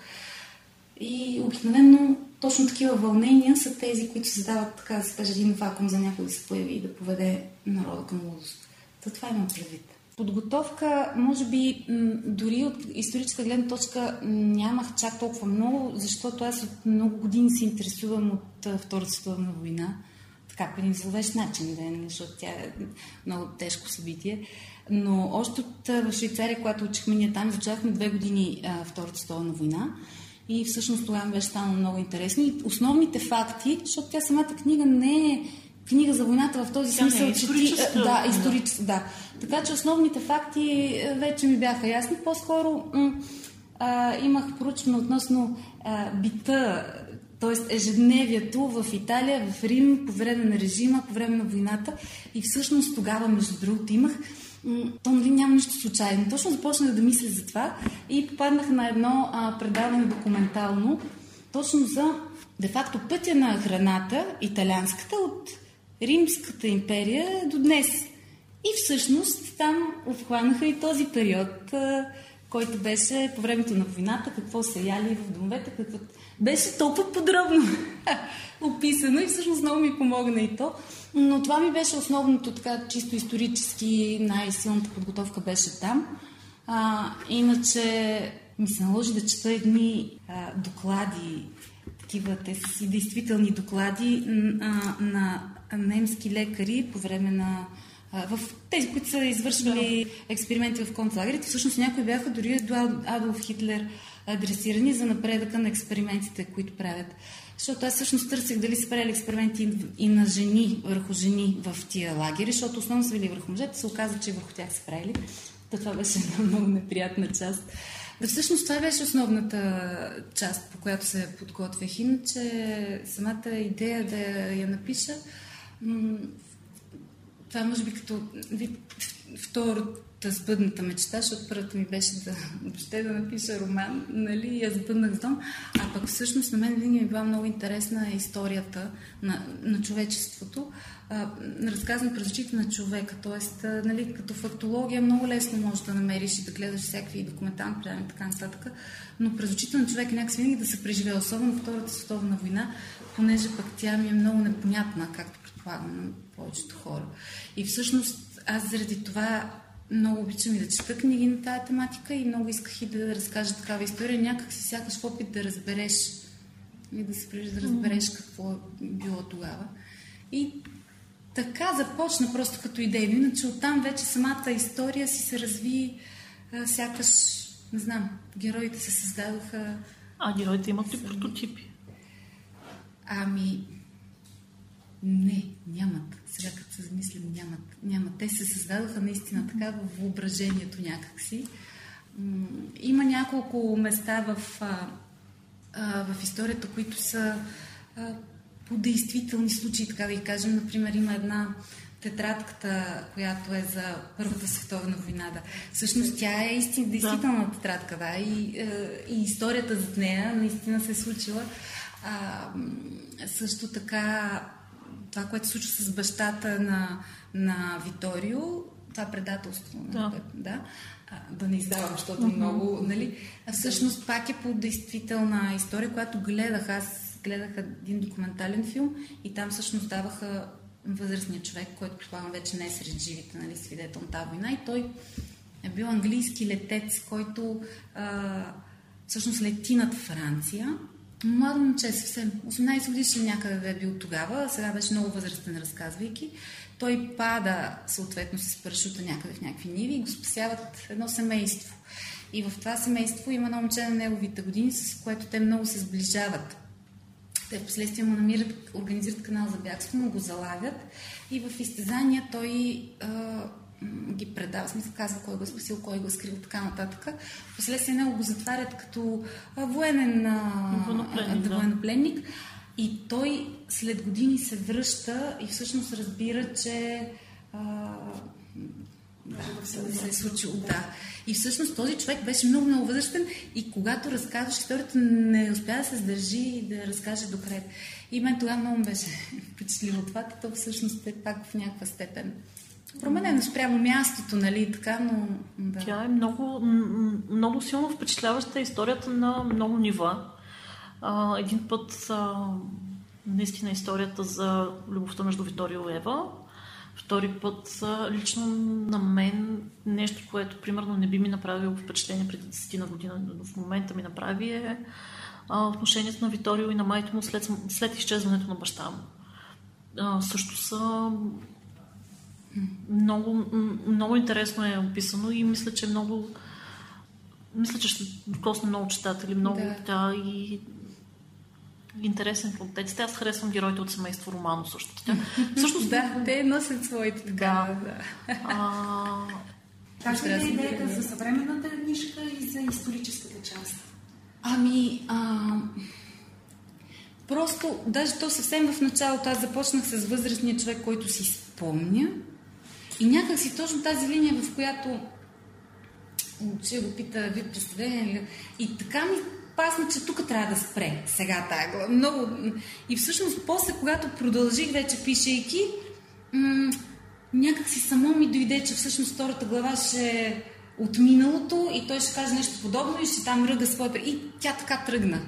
И 1.00 1.42
обикновено 1.46 2.18
точно 2.40 2.68
такива 2.68 2.96
вълнения 2.96 3.58
са 3.58 3.78
тези, 3.78 4.10
които 4.10 4.28
създават, 4.28 4.76
така 4.76 4.96
да 4.96 5.04
се 5.04 5.16
каже, 5.16 5.32
един 5.32 5.54
вакуум 5.54 5.90
за 5.90 6.00
някой 6.00 6.26
да 6.26 6.32
се 6.32 6.48
появи 6.48 6.74
и 6.74 6.82
да 6.82 6.96
поведе 6.96 7.44
народа 7.66 8.08
към 8.08 8.22
лудост. 8.26 8.68
То 9.04 9.10
това 9.10 9.30
имам 9.30 9.48
предвид. 9.48 9.96
Подготовка, 10.18 11.14
може 11.16 11.46
би, 11.46 11.86
дори 12.26 12.64
от 12.64 12.78
историческа 12.94 13.44
гледна 13.44 13.68
точка 13.68 14.20
нямах 14.24 14.96
чак 14.96 15.20
толкова 15.20 15.48
много, 15.48 15.92
защото 15.96 16.44
аз 16.44 16.64
от 16.64 16.86
много 16.86 17.18
години 17.18 17.50
се 17.50 17.66
интересувам 17.66 18.32
от 18.32 18.82
Втората 18.82 19.12
световна 19.12 19.52
война. 19.60 19.98
Така, 20.50 20.72
по 20.74 20.82
един 20.82 20.94
зловещ 20.94 21.36
начин, 21.36 21.76
да, 21.76 22.04
защото 22.10 22.32
тя 22.40 22.48
е 22.48 22.74
много 23.26 23.46
тежко 23.60 23.90
събитие. 23.90 24.48
Но 24.90 25.30
още 25.34 25.62
от 25.62 25.88
в 25.88 26.12
Швейцария, 26.12 26.58
когато 26.58 26.84
учихме 26.84 27.16
ние 27.16 27.34
там, 27.34 27.50
изучавахме 27.50 27.92
две 27.92 28.10
години 28.10 28.62
а, 28.66 28.86
Втората 28.86 29.20
световна 29.20 29.54
война. 29.54 29.96
И 30.50 30.66
всъщност 30.66 31.06
тогава 31.06 31.30
беше 31.30 31.48
станало 31.48 31.74
много 31.74 31.98
интересно. 31.98 32.44
И 32.44 32.54
основните 32.64 33.20
факти, 33.20 33.80
защото 33.86 34.08
тя 34.12 34.22
самата 34.22 34.56
книга 34.64 34.86
не 34.86 35.32
е 35.32 35.42
книга 35.88 36.14
за 36.14 36.26
войната 36.26 36.66
в 36.66 36.72
този 36.72 36.98
Тя 36.98 37.02
смисъл, 37.02 37.28
е 37.28 37.34
че 37.34 37.48
ти... 37.48 37.74
Да, 37.94 38.26
историческа, 38.30 38.84
да. 38.84 39.04
Така 39.42 39.64
че 39.64 39.74
основните 39.74 40.20
факти 40.20 40.96
вече 41.16 41.48
ми 41.48 41.58
бяха 41.58 41.88
ясни. 41.88 42.18
По-скоро 42.24 42.84
м- 42.94 43.14
а, 43.80 44.18
имах 44.18 44.58
поручване 44.58 44.98
относно 44.98 45.58
а, 45.86 46.12
бита, 46.12 46.86
т.е. 47.40 47.76
ежедневието 47.76 48.68
в 48.68 48.86
Италия, 48.94 49.48
в 49.52 49.64
Рим, 49.64 50.06
по 50.06 50.12
време 50.12 50.44
на 50.44 50.60
режима, 50.60 51.04
по 51.08 51.14
време 51.14 51.38
на 51.38 51.44
войната. 51.44 51.94
И 52.36 52.42
всъщност 52.42 52.96
тогава, 52.96 53.28
между 53.28 53.60
другото, 53.66 53.94
имах 53.94 54.20
то 55.04 55.12
нали 55.12 55.30
няма 55.30 55.56
нищо 55.56 55.74
случайно. 55.74 56.26
Точно 56.30 56.52
започнах 56.52 56.92
да 56.92 57.02
мисля 57.02 57.28
за 57.28 57.46
това 57.46 57.76
и 58.10 58.28
попаднах 58.28 58.70
на 58.70 58.90
едно 58.90 59.30
а, 59.34 59.58
предаване 59.60 60.06
документално, 60.06 61.00
точно 61.52 61.80
за 61.80 62.14
де-факто 62.60 63.00
пътя 63.10 63.36
на 63.36 63.58
храната, 63.58 64.26
италианската, 64.42 65.16
от 65.16 65.50
Римската 66.02 66.68
империя 66.68 67.50
до 67.50 67.60
днес. 67.60 67.88
И 68.64 68.70
всъщност 68.76 69.58
там 69.58 69.94
обхванаха 70.06 70.66
и 70.66 70.80
този 70.80 71.06
период, 71.06 71.74
а, 71.74 72.06
който 72.56 72.78
беше 72.78 73.32
по 73.36 73.42
времето 73.42 73.74
на 73.74 73.86
войната, 73.86 74.32
какво 74.36 74.64
са 74.64 74.80
яли 74.80 75.16
в 75.16 75.32
домовете, 75.32 75.70
какво... 75.70 75.98
Беше 76.40 76.78
толкова 76.78 77.12
подробно 77.12 77.66
описано 78.62 79.20
и 79.20 79.28
всъщност 79.28 79.62
много 79.62 79.80
ми 79.80 79.98
помогна 79.98 80.42
и 80.42 80.56
то. 80.56 80.72
Но 81.14 81.44
това 81.44 81.60
ми 81.60 81.72
беше 81.72 81.96
основното, 81.96 82.52
така 82.52 82.88
чисто 82.90 83.16
исторически 83.16 84.18
най-силната 84.22 84.90
подготовка 84.90 85.42
беше 85.42 85.80
там. 85.80 86.18
А, 86.68 87.10
иначе 87.30 87.82
ми 88.60 88.68
се 88.68 88.84
наложи 88.84 89.14
да 89.14 89.26
чета 89.26 89.52
едни 89.52 90.20
а, 90.28 90.54
доклади, 90.58 91.46
такива, 92.00 92.36
те 92.36 92.56
са 92.56 92.78
си 92.78 92.90
действителни 92.90 93.52
доклади 93.52 94.24
а, 94.62 94.96
на 95.02 95.42
немски 95.74 96.32
лекари 96.32 96.90
по 96.94 97.00
време 97.00 97.32
на 97.32 97.66
в 98.30 98.40
тези, 98.70 98.92
които 98.92 99.10
са 99.10 99.26
извършвали 99.26 100.06
експерименти 100.30 100.84
в 100.84 100.94
концлагерите, 100.94 101.48
всъщност 101.48 101.78
някои 101.78 102.04
бяха 102.04 102.30
дори 102.30 102.60
до 102.60 102.76
Адолф 103.06 103.42
Хитлер 103.42 103.88
адресирани 104.28 104.94
за 104.94 105.06
напредъка 105.06 105.60
на 105.60 105.70
експериментите, 105.70 106.46
които 106.46 106.78
правят. 106.78 107.16
Защото 107.58 107.86
аз 107.86 107.96
всъщност 107.96 108.30
търсих 108.30 108.58
дали 108.58 108.76
са 108.76 108.90
правили 108.90 109.10
експерименти 109.10 109.70
и 109.98 110.08
на 110.08 110.26
жени, 110.26 110.82
върху 110.84 111.14
жени 111.14 111.58
в 111.62 111.78
тия 111.90 112.14
лагери, 112.14 112.52
защото 112.52 112.80
основно 112.80 113.04
са 113.04 113.12
били 113.12 113.28
върху 113.28 113.52
мъжете, 113.52 113.80
се 113.80 113.88
оказа, 113.88 114.20
че 114.20 114.32
върху 114.32 114.54
тях 114.54 114.74
са 114.74 114.82
правили. 114.82 115.14
То 115.72 115.78
това 115.78 115.94
беше 115.94 116.20
една 116.20 116.46
много 116.46 116.68
неприятна 116.68 117.28
част. 117.28 117.64
Да, 118.22 118.28
всъщност 118.28 118.68
това 118.68 118.80
беше 118.80 119.04
основната 119.04 120.24
част, 120.36 120.72
по 120.72 120.78
която 120.78 121.06
се 121.06 121.36
подготвях. 121.40 122.00
Иначе 122.00 123.02
самата 123.06 123.50
идея 123.50 124.04
да 124.04 124.18
я 124.54 124.68
напиша, 124.68 125.14
това 127.56 127.68
може 127.68 127.84
би 127.84 127.94
като 127.94 128.22
втората 129.38 130.32
сбъдната 130.32 130.84
мечта, 130.84 131.22
защото 131.22 131.42
първата 131.50 131.78
ми 131.78 131.86
беше 131.86 132.24
да 132.24 132.32
въобще 132.64 133.04
да 133.04 133.14
напиша 133.14 133.60
роман, 133.60 134.06
нали, 134.10 134.60
я 134.60 134.72
сбъднах 134.72 135.16
с 135.16 135.20
дом. 135.20 135.40
А 135.80 135.94
пък 135.94 136.08
всъщност 136.08 136.52
на 136.52 136.58
мен 136.58 136.76
винаги 136.76 137.00
ми 137.00 137.08
била 137.08 137.24
много 137.24 137.46
интересна 137.46 138.08
историята 138.16 138.92
на, 139.22 139.46
на 139.64 139.82
човечеството, 139.82 140.72
а, 141.10 141.30
разказана 141.64 142.14
през 142.14 142.28
очите 142.28 142.56
на 142.56 142.70
човека. 142.70 143.16
Тоест, 143.24 143.64
а, 143.64 143.82
нали, 143.86 144.14
като 144.14 144.34
фактология 144.34 145.02
много 145.02 145.28
лесно 145.28 145.60
можеш 145.60 145.86
да 145.86 145.94
намериш 145.94 146.40
и 146.40 146.46
да 146.46 146.52
гледаш 146.52 146.82
всякакви 146.82 147.24
документални 147.24 147.76
предания 147.84 148.06
и 148.06 148.08
така 148.08 148.28
нататък, 148.28 148.72
но 149.20 149.36
през 149.36 149.54
очите 149.54 149.78
на 149.78 149.88
човека 149.88 150.16
някакси 150.16 150.42
винаги 150.42 150.64
да 150.64 150.68
се 150.68 150.84
преживее, 150.84 151.14
особено 151.14 151.58
Втората 151.58 151.94
световна 151.94 152.38
война, 152.42 152.76
понеже 153.16 153.50
пък 153.58 153.66
тя 153.78 153.98
ми 153.98 154.08
е 154.08 154.14
много 154.14 154.40
непонятна, 154.40 155.08
както 155.16 155.40
предполагам 155.40 156.06
на 156.06 156.12
повечето 156.36 156.76
хора. 156.76 157.06
И 157.58 157.66
всъщност 157.66 158.42
аз 158.46 158.70
заради 158.70 159.04
това 159.04 159.52
много 159.92 160.22
обичам 160.22 160.56
и 160.56 160.60
да 160.60 160.68
чета 160.68 160.98
книги 160.98 161.28
на 161.28 161.42
тази 161.42 161.68
тематика 161.68 162.14
и 162.14 162.26
много 162.26 162.50
исках 162.50 162.82
и 162.82 162.86
да 162.86 163.16
разкажа 163.16 163.56
такава 163.56 163.84
история. 163.84 164.22
Някак 164.22 164.54
си 164.54 164.64
сякаш 164.64 165.00
в 165.00 165.04
опит 165.04 165.32
да 165.32 165.44
разбереш 165.44 165.94
и 166.94 167.04
да 167.04 167.14
се 167.14 167.28
да 167.28 167.62
разбереш 167.62 168.10
какво 168.10 168.52
е 168.52 168.56
било 168.82 169.24
тогава. 169.24 169.68
И 170.32 170.64
така 171.36 171.74
започна 171.74 172.34
просто 172.34 172.60
като 172.62 172.82
идея. 172.82 173.12
Иначе 173.12 173.48
оттам 173.48 173.82
вече 173.82 174.06
самата 174.06 174.52
история 174.52 175.08
си 175.08 175.24
се 175.24 175.40
разви 175.40 176.00
а, 176.54 176.68
сякаш, 176.68 177.08
не 177.74 177.80
знам, 177.80 178.10
героите 178.38 178.80
се 178.80 178.92
създадоха. 178.92 179.78
А 180.20 180.38
героите 180.38 180.70
имат 180.70 180.94
ли 180.94 181.04
прототипи? 181.04 181.72
Ами, 183.06 183.68
не, 185.04 185.46
нямат. 185.68 186.16
Сега 186.28 186.56
като 186.56 186.74
се 186.74 186.82
замислям, 186.82 187.24
нямат. 187.34 187.78
нямат. 187.84 188.14
Те 188.18 188.30
се 188.30 188.46
създадоха 188.46 189.02
наистина 189.02 189.48
така 189.48 189.72
в 189.72 190.00
въображението 190.00 190.82
някакси. 190.82 191.48
Има 192.80 193.04
няколко 193.04 193.78
места 193.78 194.22
в, 194.22 194.62
а, 194.62 194.88
а, 195.74 196.14
в 196.14 196.24
историята, 196.24 196.70
които 196.70 197.02
са 197.02 197.36
а, 197.96 198.14
по 198.66 198.78
действителни 198.78 199.50
случаи, 199.50 199.88
така 199.88 200.08
да 200.08 200.14
ги 200.14 200.24
кажем. 200.24 200.56
Например, 200.56 200.94
има 200.94 201.14
една 201.14 201.48
тетрадката, 202.02 203.04
която 203.14 203.54
е 203.54 203.66
за 203.74 203.96
Първата 204.18 204.48
световна 204.48 204.96
война. 204.98 205.30
Да. 205.34 205.42
Всъщност 205.74 206.18
тя 206.18 206.44
е 206.44 206.56
истин, 206.56 206.90
действителна 206.90 207.46
да. 207.46 207.52
тетрадка, 207.52 207.98
да, 207.98 208.18
и, 208.18 208.68
и 209.10 209.24
историята 209.24 209.76
за 209.76 209.88
нея 209.98 210.36
наистина 210.36 210.82
се 210.82 210.92
е 210.92 210.96
случила. 210.96 211.44
А, 212.04 212.50
също 213.28 213.68
така 213.68 214.42
това, 215.12 215.26
което 215.26 215.46
се 215.46 215.52
случва 215.52 215.84
с 215.84 215.90
бащата 215.90 216.60
на, 216.60 217.00
на 217.34 217.82
Виторио, 217.86 218.40
това 218.92 219.06
предателство, 219.06 219.80
да, 219.80 220.10
което, 220.12 220.26
да, 220.34 220.62
да 221.32 221.48
не 221.48 221.58
издавам, 221.58 221.92
защото 221.92 222.22
uh-huh. 222.22 222.36
много, 222.36 222.82
нали, 222.82 223.18
а 223.48 223.52
всъщност 223.52 224.08
пак 224.08 224.30
е 224.30 224.34
по 224.34 224.54
действителна 224.54 225.54
история, 225.56 225.94
която 225.94 226.20
гледах. 226.20 226.70
Аз 226.70 227.05
гледах 227.26 227.58
един 227.58 228.00
документален 228.00 228.72
филм 228.72 228.96
и 229.24 229.34
там 229.34 229.50
всъщност 229.50 229.90
даваха 229.90 230.48
възрастния 230.86 231.42
човек, 231.42 231.68
който 231.80 231.98
предполагам 231.98 232.32
вече 232.32 232.58
не 232.58 232.66
е 232.66 232.70
сред 232.70 233.00
живите, 233.00 233.38
нали, 233.38 233.58
свидетел 233.58 234.02
на 234.02 234.08
тази 234.08 234.30
война 234.30 234.52
и 234.52 234.66
той 234.66 234.92
е 235.64 235.70
бил 235.70 235.88
английски 235.88 236.48
летец, 236.48 237.00
който 237.10 237.62
а, 237.96 238.54
всъщност 239.08 239.42
лети 239.42 239.76
над 239.76 239.94
Франция 239.94 240.78
Младо 241.24 241.60
момче, 241.60 241.92
съвсем. 241.92 242.32
18 242.48 242.88
годишен 242.88 243.26
някъде 243.26 243.70
е 243.70 243.74
бил 243.74 244.00
тогава, 244.00 244.50
сега 244.50 244.72
беше 244.72 244.94
много 244.94 245.10
възрастен, 245.10 245.58
разказвайки. 245.58 246.32
Той 246.80 247.16
пада, 247.18 247.76
съответно, 247.88 248.40
с 248.40 248.64
парашута 248.64 249.02
някъде 249.02 249.34
в 249.34 249.42
някакви 249.42 249.70
ниви 249.70 249.94
и 249.94 250.02
го 250.02 250.08
спасяват 250.08 250.88
едно 250.90 251.08
семейство. 251.08 251.76
И 252.34 252.44
в 252.44 252.60
това 252.60 252.78
семейство 252.78 253.32
има 253.32 253.46
едно 253.46 253.62
момче 253.62 253.82
на 253.82 253.90
неговите 253.90 254.42
години, 254.42 254.72
с 254.72 255.04
което 255.04 255.26
те 255.26 255.40
много 255.40 255.66
се 255.66 255.80
сближават. 255.80 256.58
Те 257.50 257.60
в 257.60 257.66
последствие 257.66 258.04
му 258.04 258.16
намират, 258.16 258.72
организират 258.74 259.24
канал 259.24 259.48
за 259.52 259.58
бягство, 259.58 259.98
му 259.98 260.10
го 260.10 260.20
залавят 260.20 260.76
и 261.32 261.40
в 261.40 261.60
изтезания 261.60 262.24
той 262.32 262.82
а, 263.02 263.44
ги 264.14 264.36
предава, 264.36 264.70
смисъл 264.70 264.92
казва 264.98 265.22
кой 265.26 265.38
го 265.38 265.44
е 265.44 265.48
спасил, 265.48 265.82
кой 265.82 266.00
го 266.00 266.08
е 266.08 266.10
скрил, 266.10 266.36
така 266.36 266.62
нататък. 266.62 267.08
Последствие 267.56 267.96
него 267.96 268.18
го 268.18 268.24
затварят 268.24 268.78
като 268.78 269.24
военен 269.58 270.40
военнопленник. 270.88 271.44
Да. 271.44 271.56
военнопленник. 271.56 272.28
И 272.78 273.08
той 273.08 273.48
след 273.70 274.04
години 274.04 274.38
се 274.38 274.56
връща 274.56 275.38
и 275.42 275.48
всъщност 275.48 275.94
разбира, 275.94 276.54
че 276.54 277.08
а, 277.54 277.94
се 279.66 280.08
е 280.10 280.14
случило. 280.14 280.54
Да. 280.54 280.86
И 281.28 281.34
всъщност 281.34 281.76
този 281.76 281.98
човек 281.98 282.26
беше 282.26 282.48
много, 282.48 282.68
много 282.68 282.86
възрастен 282.86 283.26
и 283.56 283.72
когато 283.72 284.12
разказваш 284.12 284.58
историята, 284.58 284.98
не 284.98 285.52
успя 285.52 285.78
да 285.78 285.84
се 285.84 285.98
сдържи 285.98 286.38
и 286.38 286.68
да 286.70 286.88
разкаже 286.88 287.28
до 287.28 287.38
край. 287.38 287.64
И 288.12 288.20
мен 288.20 288.40
тогава 288.40 288.58
много 288.58 288.84
беше 288.84 289.06
впечатлило 289.54 290.02
това, 290.02 290.24
то 290.42 290.52
всъщност 290.52 291.08
е 291.08 291.14
пак 291.14 291.46
в 291.46 291.54
някаква 291.54 291.86
степен 291.86 292.34
променено 293.02 293.42
спрямо 293.42 293.78
мястото, 293.78 294.36
нали, 294.36 294.72
така, 294.72 295.00
но... 295.00 295.28
Да. 295.58 295.80
Тя 295.80 296.04
е 296.04 296.08
много, 296.08 296.60
много 297.30 297.62
силно 297.62 297.90
впечатляваща 297.90 298.60
историята 298.60 299.10
на 299.10 299.44
много 299.44 299.78
нива. 299.78 300.30
А, 301.02 301.40
един 301.40 301.68
път 301.68 302.08
а, 302.10 302.48
наистина 303.28 303.72
историята 303.72 304.24
за 304.24 304.70
любовта 304.90 305.24
между 305.24 305.44
Виторио 305.44 305.90
и 305.90 305.96
Ева, 305.96 306.24
Втори 306.96 307.34
път, 307.42 307.84
лично 308.12 308.46
на 308.90 309.00
мен, 309.00 309.70
нещо, 309.86 310.24
което 310.32 310.62
примерно 310.62 310.98
не 310.98 311.08
би 311.08 311.20
ми 311.20 311.30
направило 311.30 311.76
впечатление 311.76 312.28
преди 312.28 312.44
10 312.44 312.80
на 312.80 312.86
година, 312.86 313.22
но 313.28 313.46
в 313.46 313.58
момента 313.58 313.94
ми 313.94 314.04
направи 314.04 314.52
е 314.52 314.78
а, 315.50 315.68
отношението 315.68 316.26
на 316.26 316.32
Виторио 316.32 316.72
и 316.72 316.76
на 316.76 316.84
майка 316.84 317.10
му 317.14 317.22
след, 317.22 317.50
след 317.70 317.98
изчезването 317.98 318.48
на 318.48 318.56
баща 318.56 318.90
му. 318.90 318.98
А, 320.00 320.22
също 320.22 320.58
са 320.58 321.12
много, 322.90 323.46
много 323.88 324.16
интересно 324.16 324.66
е 324.66 324.78
описано 324.78 325.32
и 325.32 325.44
мисля, 325.44 325.74
че 325.74 325.88
много 325.88 326.30
мисля, 327.56 327.80
че 327.80 327.88
ще 327.88 328.04
докосне 328.28 328.70
много 328.70 328.88
читатели, 328.88 329.36
много 329.36 329.60
да. 329.60 329.76
да 329.86 330.16
и 330.16 330.60
интересен 332.02 332.54
контекст. 332.58 333.00
Аз 333.00 333.16
харесвам 333.16 333.52
героите 333.52 333.82
от 333.82 333.92
семейство 333.92 334.32
Романо 334.32 334.66
също 334.66 334.96
така. 334.96 335.18
Всъщност, 335.56 335.90
да, 335.90 336.22
те 336.26 336.44
носят 336.44 336.86
своите 336.86 337.22
така. 337.22 337.78
Да. 337.84 337.90
да. 337.90 337.98
А... 338.44 339.28
Как 340.04 340.26
е 340.26 340.48
идеята 340.48 340.88
за 340.88 341.04
съвременната 341.04 341.70
книжка 341.70 342.22
и 342.40 342.50
за 342.50 342.60
историческата 342.60 343.42
част? 343.42 343.76
Ами, 344.42 345.06
а... 345.08 345.48
просто, 347.28 347.80
даже 347.88 348.14
то 348.20 348.30
съвсем 348.30 348.74
в 348.74 348.82
началото, 348.82 349.30
аз 349.30 349.42
започнах 349.42 349.86
с 349.86 350.06
възрастния 350.06 350.58
човек, 350.58 350.82
който 350.84 351.08
си 351.08 351.24
спомня. 351.24 352.08
И 353.00 353.06
някак 353.06 353.40
си 353.40 353.58
точно 353.58 353.84
тази 353.84 354.08
линия, 354.08 354.34
в 354.34 354.56
която 354.56 355.00
че 356.70 356.82
го 356.82 356.92
пита, 356.92 357.32
ви 357.36 357.44
представление 357.44 358.28
И 358.60 358.78
така 358.78 359.06
ми 359.06 359.16
пасна, 359.56 359.88
че 359.94 360.06
тук 360.06 360.28
трябва 360.28 360.56
да 360.56 360.62
спре 360.62 361.04
сега 361.06 361.46
тая. 361.50 361.90
Много... 361.90 362.28
И 362.90 362.98
всъщност 362.98 363.40
после, 363.48 363.74
когато 363.80 364.10
продължих 364.10 364.72
вече 364.72 365.04
пишейки, 365.04 365.62
м- 366.34 366.72
някак 367.34 367.70
си 367.70 367.80
само 367.80 368.16
ми 368.16 368.28
дойде, 368.28 368.64
че 368.64 368.74
всъщност 368.74 369.14
втората 369.14 369.46
глава 369.46 369.76
ще 369.76 370.10
е 370.10 370.44
от 370.78 370.98
миналото 370.98 371.70
и 371.74 371.88
той 371.88 372.00
ще 372.00 372.14
каже 372.14 372.34
нещо 372.34 372.62
подобно 372.62 372.98
и 373.04 373.06
ще 373.06 373.24
там 373.24 373.46
ръга 373.46 373.66
своя... 373.66 373.92
И 374.06 374.20
тя 374.40 374.54
така 374.54 374.84
тръгна. 374.86 375.22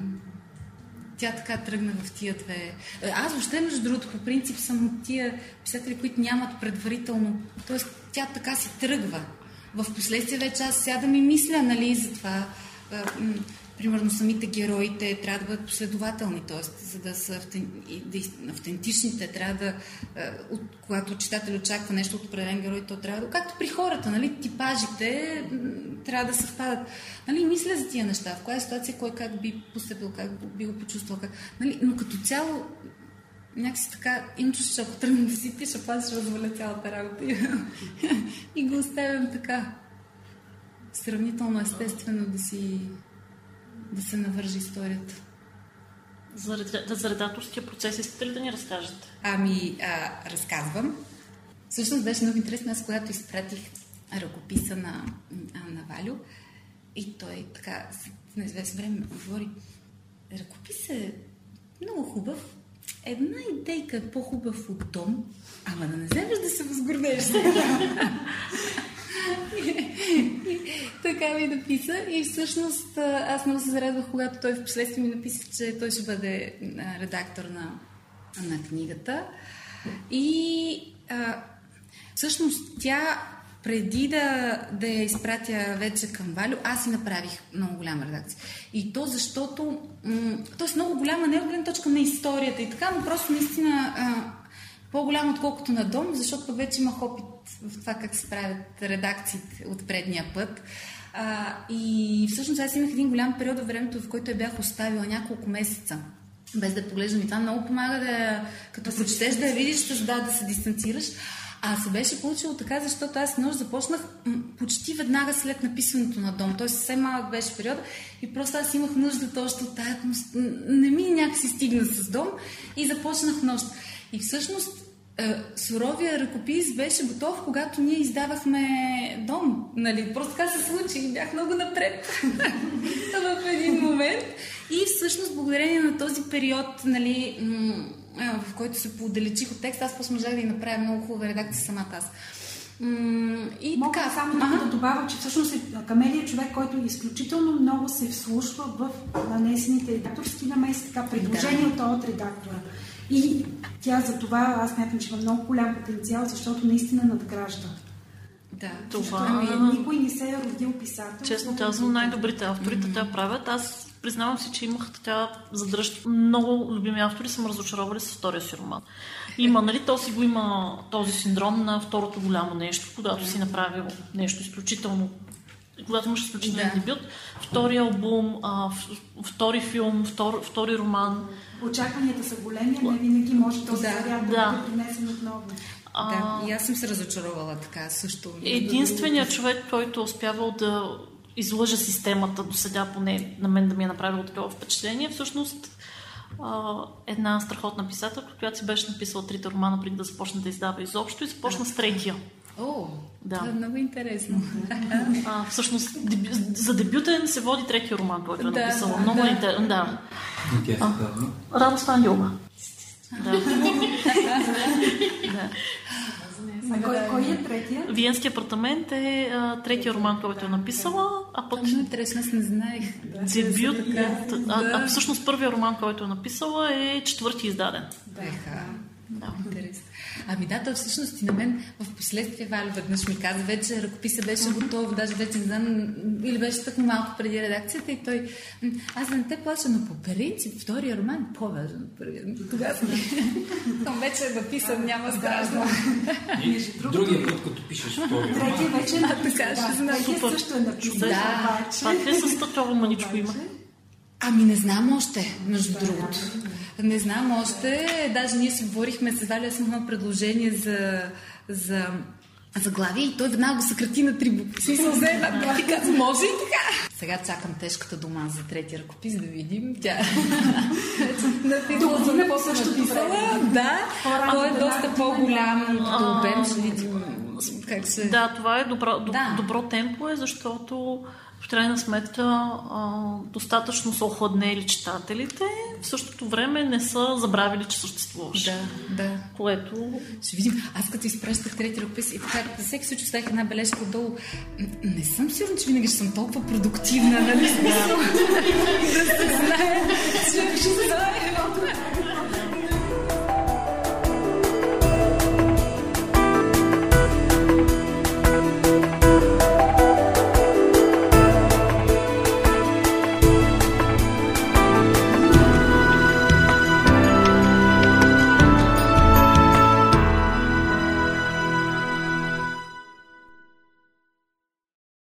Тя 1.17 1.32
така 1.32 1.58
тръгна 1.58 1.91
в 2.04 2.12
тия 2.12 2.34
две... 2.34 2.73
Аз 3.15 3.32
въобще, 3.32 3.62
между 3.62 3.84
другото, 3.84 4.08
по 4.08 4.17
принцип 4.17 4.58
съм 4.58 4.86
от 4.86 5.04
тия 5.04 5.39
писатели, 5.63 5.97
които 5.97 6.21
нямат 6.21 6.60
предварително... 6.62 7.41
Тоест, 7.67 7.88
тя 8.12 8.28
така 8.34 8.56
си 8.56 8.69
тръгва. 8.80 9.21
В 9.75 9.93
последствие 9.93 10.38
вече 10.38 10.63
аз 10.63 10.75
сядам 10.75 11.15
и 11.15 11.21
мисля, 11.21 11.63
нали, 11.63 11.95
за 11.95 12.13
това 12.13 12.45
примерно 13.78 14.10
самите 14.10 14.48
героите 14.48 15.20
трябва 15.22 15.40
да 15.40 15.46
бъдат 15.46 15.66
последователни, 15.66 16.42
т.е. 16.48 16.86
за 16.86 17.00
да 17.00 17.16
са 17.16 17.40
автентични, 18.50 19.18
те 19.18 19.28
трябва 19.28 19.54
да, 19.54 19.74
от, 20.52 20.62
когато 20.82 21.18
читател 21.18 21.56
очаква 21.56 21.94
нещо 21.94 22.16
от 22.16 22.26
определен 22.26 22.62
герой, 22.62 22.86
то 22.88 22.98
трябва 22.98 23.22
да, 23.22 23.30
както 23.30 23.56
при 23.60 23.68
хората, 23.68 24.10
нали, 24.10 24.36
типажите 24.42 25.44
трябва 26.06 26.32
да 26.32 26.38
съвпадат. 26.38 26.88
Нали, 27.28 27.46
мисля 27.46 27.78
за 27.78 27.88
тия 27.88 28.06
неща, 28.06 28.36
в 28.36 28.44
коя 28.44 28.60
ситуация 28.60 28.98
кой 28.98 29.12
как 29.12 29.42
би 29.42 29.63
поступил, 29.74 30.12
как 30.16 30.48
би 30.58 30.66
го 30.66 30.80
почувствал, 30.80 31.20
как, 31.22 31.32
нали, 31.60 31.80
но 31.82 31.96
като 31.96 32.18
цяло 32.18 32.66
някакси 33.56 33.92
така, 33.92 34.26
имам 34.38 34.54
чувство, 34.54 34.76
че 34.76 34.82
ако 34.82 35.00
тръгна 35.00 35.26
да 35.26 35.36
си 35.36 35.58
пиша, 35.58 35.80
ще 35.80 36.16
разваля 36.16 36.50
цялата 36.50 36.92
работа 36.92 37.26
и, 37.26 37.38
и 38.56 38.68
го 38.68 38.78
оставям 38.78 39.32
така 39.32 39.74
сравнително 40.94 41.62
естествено 41.62 42.26
да 42.26 42.40
си 42.40 42.80
да 43.91 44.02
се 44.02 44.17
навържи 44.17 44.58
историята. 44.58 45.13
За, 46.36 46.65
за 46.89 47.10
редакторския 47.10 47.65
процес 47.65 48.00
искате 48.00 48.26
ли 48.26 48.34
да 48.34 48.39
ни 48.39 48.52
разкажете? 48.52 49.08
Ами, 49.23 49.78
а, 49.82 50.30
разказвам. 50.30 50.97
Всъщност 51.69 52.04
беше 52.04 52.23
много 52.23 52.38
интересно, 52.38 52.71
аз 52.71 52.86
когато 52.86 53.12
изпратих 53.12 53.60
ръкописа 54.21 54.76
на, 54.76 55.06
на 55.69 55.84
Валю 55.89 56.15
и 56.95 57.17
той 57.17 57.45
така 57.54 57.89
на 58.38 58.45
известно 58.45 58.82
време 58.82 59.00
говори 59.00 59.50
ръкопис 60.39 60.89
е 60.89 61.13
много 61.82 62.04
хубав, 62.04 62.57
една 63.06 63.38
идейка 63.52 63.97
е 63.97 64.12
по-хубав 64.12 64.69
от 64.69 64.91
дом, 64.91 65.26
ама 65.65 65.88
да 65.88 65.97
не 65.97 66.06
вземеш 66.06 66.39
да 66.39 66.50
се 66.50 66.63
възгордееш. 66.63 67.23
така 71.04 71.34
ми 71.34 71.47
написа 71.47 72.06
и 72.12 72.23
всъщност 72.23 72.97
аз 73.28 73.45
много 73.45 73.62
се 73.62 73.69
зарадвах, 73.69 74.06
когато 74.12 74.39
той 74.41 74.54
в 74.54 74.63
последствие 74.63 75.04
ми 75.04 75.15
написа, 75.15 75.52
че 75.58 75.80
той 75.80 75.91
ще 75.91 76.04
бъде 76.04 76.54
редактор 77.00 77.43
на, 77.43 77.80
на 78.43 78.63
книгата. 78.63 79.28
И 80.12 80.93
а, 81.10 81.43
всъщност 82.15 82.82
тя 82.82 83.28
преди 83.67 84.08
да, 84.08 84.60
да 84.71 84.88
я 84.88 85.03
изпратя 85.03 85.75
вече 85.77 86.12
към 86.12 86.25
Валю, 86.34 86.56
аз 86.63 86.84
си 86.84 86.89
направих 86.89 87.32
много 87.53 87.77
голяма 87.77 88.06
редакция. 88.06 88.39
И 88.73 88.93
то 88.93 89.06
защото, 89.06 89.80
м- 90.03 90.38
т.е. 90.58 90.75
много 90.75 90.97
голяма 90.97 91.27
не 91.27 91.38
от 91.38 91.65
точка 91.65 91.89
на 91.89 91.99
историята 91.99 92.62
и 92.62 92.69
така, 92.69 92.91
но 92.97 93.06
просто 93.06 93.32
наистина 93.32 93.93
а, 93.97 94.15
по-голям 94.91 95.34
отколкото 95.34 95.71
на 95.71 95.86
дом, 95.86 96.08
защото 96.13 96.56
вече 96.56 96.82
имах 96.82 97.01
опит 97.01 97.25
в 97.62 97.80
това 97.80 97.93
как 97.93 98.15
се 98.15 98.30
правят 98.30 98.82
редакциите 98.82 99.65
от 99.67 99.88
предния 99.88 100.25
път. 100.34 100.62
А, 101.13 101.56
и 101.69 102.27
всъщност 102.32 102.60
аз 102.60 102.75
имах 102.75 102.91
един 102.91 103.10
голям 103.10 103.36
период 103.39 103.60
в 103.60 103.67
времето, 103.67 104.01
в 104.01 104.10
който 104.10 104.32
я 104.32 104.38
бях 104.38 104.60
оставила 104.60 105.06
няколко 105.06 105.49
месеца 105.49 105.99
без 106.56 106.73
да 106.73 106.88
поглеждам. 106.88 107.21
И 107.21 107.25
това 107.25 107.39
много 107.39 107.65
помага 107.65 107.99
да, 107.99 108.45
като 108.71 108.95
прочетеш, 108.95 109.36
да 109.36 109.47
я 109.47 109.56
видиш, 109.56 109.88
да, 109.88 110.21
да 110.21 110.32
се 110.32 110.45
дистанцираш. 110.45 111.06
А 111.69 111.75
се 111.75 111.89
беше 111.89 112.21
получило 112.21 112.53
така, 112.53 112.80
защото 112.80 113.19
аз 113.19 113.38
нощ 113.38 113.58
започнах 113.58 114.01
почти 114.58 114.93
веднага 114.93 115.34
след 115.34 115.63
написането 115.63 116.19
на 116.19 116.32
дом. 116.32 116.56
Той 116.58 116.69
съвсем 116.69 117.01
малък 117.01 117.32
беше 117.32 117.58
период 117.58 117.77
и 118.21 118.34
просто 118.34 118.58
аз 118.58 118.73
имах 118.73 118.95
нужда 118.95 119.34
точно 119.34 119.67
от 119.67 119.75
тая 119.75 119.99
Не 120.67 120.89
ми 120.89 121.03
някакси 121.03 121.47
стигна 121.47 121.86
с 121.86 122.10
дом 122.10 122.27
и 122.77 122.88
започнах 122.88 123.43
нощ. 123.43 123.65
И 124.13 124.19
всъщност 124.19 124.69
е, 125.17 125.36
суровия 125.56 126.19
ръкопис 126.19 126.75
беше 126.75 127.03
готов, 127.03 127.41
когато 127.43 127.82
ние 127.82 127.99
издавахме 127.99 129.25
дом. 129.27 129.65
Нали? 129.75 130.13
Просто 130.13 130.36
така 130.36 130.49
се 130.49 130.63
случи. 130.63 131.13
Бях 131.13 131.34
много 131.34 131.53
напред 131.53 132.06
в 133.13 133.47
един 133.47 133.82
момент. 133.82 134.23
И 134.71 134.86
всъщност, 134.86 135.36
благодарение 135.36 135.80
на 135.80 135.97
този 135.97 136.21
период, 136.32 136.86
нали, 136.86 137.38
в 138.49 138.53
който 138.53 138.80
се 138.80 138.97
поотдалечих 138.97 139.51
от 139.51 139.62
текста, 139.62 139.86
аз 139.86 139.97
после 139.97 140.13
можах 140.13 140.36
да 140.36 140.41
и 140.41 140.45
направя 140.45 140.77
много 140.77 141.08
хубава 141.08 141.27
редакция 141.27 141.65
самата 141.65 141.86
аз. 141.97 142.12
И 143.62 143.75
Мога 143.77 143.91
така, 143.93 144.10
само 144.10 144.34
ага. 144.45 144.65
да 144.65 144.71
добавя, 144.71 145.08
че 145.08 145.17
всъщност 145.17 145.56
е 145.56 145.60
Камелия 145.88 146.23
е 146.23 146.25
човек, 146.25 146.53
който 146.53 146.77
изключително 146.86 147.51
много 147.51 147.89
се 147.89 148.08
вслушва 148.08 148.63
в 148.63 148.89
нанесените 149.30 149.91
редакторски 149.91 150.45
намеси, 150.45 150.93
така 150.93 151.10
предложения 151.10 151.69
да. 151.69 151.84
от 151.84 152.03
редактора. 152.03 152.56
И 153.10 153.45
тя 153.82 154.01
за 154.01 154.19
това, 154.19 154.58
аз 154.62 154.77
мятам, 154.77 154.99
че 154.99 155.10
има 155.10 155.17
много 155.17 155.43
голям 155.43 155.75
потенциал, 155.75 156.25
защото 156.25 156.67
наистина 156.67 157.03
надгражда. 157.03 157.67
Да, 158.53 158.71
това... 158.91 159.47
Ами, 159.51 159.77
никой 159.77 159.95
не 159.95 160.10
се 160.10 160.30
е 160.30 160.38
родил 160.45 160.71
писател. 160.71 161.27
Честно 161.27 161.56
казвам, 161.58 161.93
най-добрите 161.93 162.45
авторите 162.45 162.88
mm-hmm. 162.88 163.12
правят. 163.12 163.47
Аз 163.47 163.87
признавам 164.08 164.38
си, 164.38 164.52
че 164.52 164.65
имах 164.65 164.91
така 164.91 165.30
задръжка. 165.52 166.10
Много 166.10 166.74
любими 166.74 167.02
автори 167.02 167.30
съм 167.30 167.46
разочаровали 167.46 168.00
с 168.00 168.13
втория 168.13 168.41
си 168.41 168.58
роман. 168.58 168.82
Има, 169.38 169.62
нали, 169.62 169.80
то 169.86 169.98
си 169.98 170.12
го 170.12 170.24
има 170.24 170.78
този 170.91 171.12
синдром 171.12 171.65
на 171.65 171.80
второто 171.80 172.20
голямо 172.20 172.56
нещо, 172.56 172.88
когато 172.96 173.28
си 173.28 173.39
направил 173.39 173.84
нещо 174.13 174.41
изключително 174.41 175.10
когато 175.86 176.08
имаш 176.08 176.26
изключителен 176.26 176.72
да. 176.74 176.80
дебют, 176.80 177.00
втори 177.41 177.78
албум, 177.78 178.39
а, 178.43 178.70
втори 179.24 179.62
филм, 179.62 180.06
втор, 180.06 180.41
втори 180.43 180.78
роман. 180.78 181.28
Очакванията 181.62 182.24
са 182.24 182.36
големи, 182.36 182.80
не 182.84 182.98
винаги 182.98 183.34
може 183.34 183.65
този 183.65 183.82
да. 183.82 183.89
заряд 183.89 184.30
да, 184.30 184.52
бъде 184.52 184.72
принесен 184.72 185.10
отново. 185.10 185.43
А, 185.93 186.10
да, 186.10 186.48
и 186.48 186.52
аз 186.52 186.65
съм 186.65 186.76
се 186.76 186.88
разочаровала 186.88 187.56
така 187.56 187.89
също. 187.89 188.30
Единственият 188.43 189.32
човек, 189.32 189.63
който 189.70 190.00
е 190.00 190.04
успявал 190.04 190.56
да 190.60 190.98
излъжа 191.38 191.78
системата 191.78 192.43
до 192.43 192.54
сега, 192.54 192.86
поне 192.93 193.36
на 193.39 193.47
мен 193.47 193.69
да 193.69 193.76
ми 193.76 193.84
е 193.84 193.88
направило 193.88 194.23
такова 194.23 194.50
впечатление, 194.50 195.10
всъщност 195.10 195.78
една 197.08 197.39
страхотна 197.39 197.88
писателка, 197.88 198.34
която 198.39 198.58
си 198.58 198.65
беше 198.65 198.91
написала 198.91 199.28
трите 199.28 199.50
романа 199.50 199.80
преди 199.82 199.95
да 199.95 200.04
започне 200.04 200.41
да 200.41 200.50
издава 200.50 200.82
изобщо 200.84 201.23
и 201.23 201.28
започна 201.28 201.65
с 201.65 201.76
третия. 201.76 202.15
О, 202.60 202.88
Да. 203.26 203.36
това 203.38 203.50
е 203.50 203.54
много 203.54 203.78
интересно. 203.78 204.41
А, 205.26 205.45
всъщност, 205.50 206.10
дебю, 206.10 206.28
за 206.56 206.73
дебютен 206.76 207.28
се 207.28 207.41
води 207.41 207.63
третия 207.67 207.97
роман, 207.97 208.23
който 208.26 208.47
е 208.47 208.52
Да, 208.52 208.60
написала. 208.60 208.91
да, 208.91 208.97
Много 209.00 209.21
да. 209.21 209.28
интересно. 209.28 209.67
Да. 209.67 209.97
Радост 211.54 211.89
Ангелова. 211.89 212.32
Да. 213.23 213.32
да. 215.32 215.50
А 216.71 216.82
кой, 216.82 216.95
кой 217.10 217.21
е 217.23 217.43
третия? 217.43 217.86
Виенски 217.89 218.27
апартамент 218.27 218.91
е 218.91 219.30
а, 219.34 219.62
третия 219.62 219.93
роман, 219.93 220.21
който 220.21 220.45
е 220.45 220.49
написала, 220.49 221.10
а 221.34 221.49
пък 221.49 221.63
Много 221.63 221.80
интересно, 221.80 222.21
аз 222.21 222.32
не 222.32 222.41
знаех. 222.41 222.84
дебют, 223.34 223.77
а, 224.30 224.38
Да. 224.38 224.71
а, 224.73 224.88
всъщност 224.88 225.25
първият 225.25 225.53
роман, 225.53 225.75
който 225.80 226.03
е 226.03 226.08
написала 226.08 226.73
е 226.73 227.01
четвърти 227.03 227.47
издаден. 227.47 227.84
Беха. 228.08 228.63
Да. 229.10 229.27
Интересно. 229.45 229.84
Ами 230.27 230.45
да, 230.45 230.63
то 230.63 230.73
всъщност 230.73 231.21
и 231.21 231.25
на 231.25 231.34
мен 231.34 231.63
в 231.80 231.95
последствие 231.95 232.47
Валя 232.47 232.71
веднъж 232.75 233.08
ми 233.08 233.19
каза, 233.19 233.43
вече 233.43 233.82
ръкописът 233.82 234.25
беше 234.25 234.49
готов, 234.49 234.95
даже 234.95 235.13
вече 235.13 235.38
не 235.38 235.43
знам, 235.43 235.88
или 236.23 236.38
беше 236.38 236.63
така 236.63 236.82
малко 236.82 237.12
преди 237.17 237.41
редакцията 237.41 237.91
и 237.91 238.03
той, 238.06 238.30
«М, 238.63 238.71
аз 238.95 239.10
не 239.10 239.23
те 239.23 239.38
плаша, 239.38 239.69
но 239.69 239.86
по 239.86 239.93
принцип 239.93 240.62
втория 240.62 240.97
роман 240.97 241.15
е 241.15 241.34
по-важен 241.34 241.82
от 241.84 241.97
първия. 241.97 242.23
Тогава 242.49 242.75
съм 242.75 242.89
вече 243.99 244.23
е 244.25 244.36
написан, 244.36 244.86
няма 244.86 245.12
страшно. 245.12 245.63
Другия 246.91 247.25
път, 247.25 247.43
като 247.43 247.67
пишеш 247.67 247.91
втори 247.93 248.10
роман, 248.12 248.34
Третия 248.34 248.69
вече 248.69 248.95
е 248.95 248.99
написан. 248.99 249.88
третия 249.88 250.03
Супер. 250.03 250.32
също 250.32 250.58
е 250.58 250.60
написан. 250.60 250.99
Да. 250.99 251.67
Това 251.71 251.95
ли 251.95 252.13
с 252.15 252.39
такова 252.39 252.75
маничко 252.75 253.17
има? 253.17 253.34
Ами 254.19 254.43
не 254.43 254.56
знам 254.56 254.93
още, 254.93 255.38
между 255.47 255.80
другото. 255.80 256.17
Не 256.84 257.00
знам 257.00 257.32
още. 257.42 257.88
Даже 258.13 258.36
ние 258.38 258.52
си 258.52 258.63
говорихме 258.63 259.12
с 259.12 259.28
Валя, 259.28 259.48
аз 259.48 259.88
предложение 259.88 260.52
за, 260.52 261.02
за 261.50 261.86
заглавие 262.60 263.04
и 263.04 263.18
той 263.18 263.30
веднага 263.30 263.56
го 263.56 263.62
съкрати 263.62 264.04
на 264.04 264.18
три 264.18 264.30
букви. 264.30 264.62
Смисъл 264.62 264.92
за 264.96 265.06
една. 265.10 265.58
И 265.60 265.66
каза, 265.72 265.92
може 265.92 266.26
и 266.26 266.30
така. 266.44 266.90
Сега 266.96 267.18
чакам 267.26 267.52
тежката 267.60 267.98
дума 267.98 268.26
за 268.30 268.44
третия 268.44 268.80
ръкопис 268.80 269.18
да 269.18 269.26
видим. 269.26 269.76
Тя 269.82 269.98
за 271.46 271.62
какво 271.68 272.13
написала. 272.13 273.08
време. 273.10 273.50
Да, 273.54 273.80
той 274.32 274.48
е 274.48 274.52
доста 274.52 274.94
по-голям 274.98 275.68
като 275.78 276.20
обем. 276.20 276.46
Ще 276.46 276.62
видим 276.62 277.04
как 277.68 277.88
се... 277.88 278.10
Да, 278.10 278.34
това 278.36 278.60
е 278.60 278.63
добро, 278.63 279.00
Да. 279.00 279.34
добро 279.38 279.62
темпо, 279.62 280.10
е, 280.10 280.16
защото 280.16 281.04
в 281.42 281.50
крайна 281.50 281.78
сметка 281.78 282.24
а, 282.24 282.92
достатъчно 283.24 283.94
са 283.94 284.06
охладнели 284.06 284.66
читателите, 284.66 285.44
в 285.82 285.88
същото 285.88 286.30
време 286.30 286.63
не 286.63 286.80
са 286.80 287.18
забравили, 287.18 287.66
че 287.66 287.80
съществуваш. 287.80 288.44
Да, 288.44 288.58
да. 288.90 289.18
Което... 289.38 290.00
Ще 290.22 290.36
видим. 290.36 290.63
Аз 290.76 290.90
като 290.90 291.08
изпращах 291.08 291.58
трети 291.58 291.82
ръкопис 291.82 292.13
и 292.13 292.20
така, 292.20 292.44
за 292.58 292.66
всеки 292.66 292.86
случай 292.86 293.04
оставих 293.04 293.28
една 293.28 293.44
бележка 293.44 293.84
отдолу. 293.84 294.16
Не 294.84 295.04
съм 295.04 295.32
сигурна, 295.32 295.58
че 295.58 295.68
винаги 295.68 295.88
ще 295.88 295.98
съм 295.98 296.12
толкова 296.12 296.46
продуктивна, 296.46 297.20
нали? 297.22 297.50
Да. 297.63 297.98
да 298.94 299.06
се 299.06 299.28
знае, 299.28 299.88
че 300.56 300.62
ще 300.62 300.70
се 300.70 300.86
знае. 300.88 302.07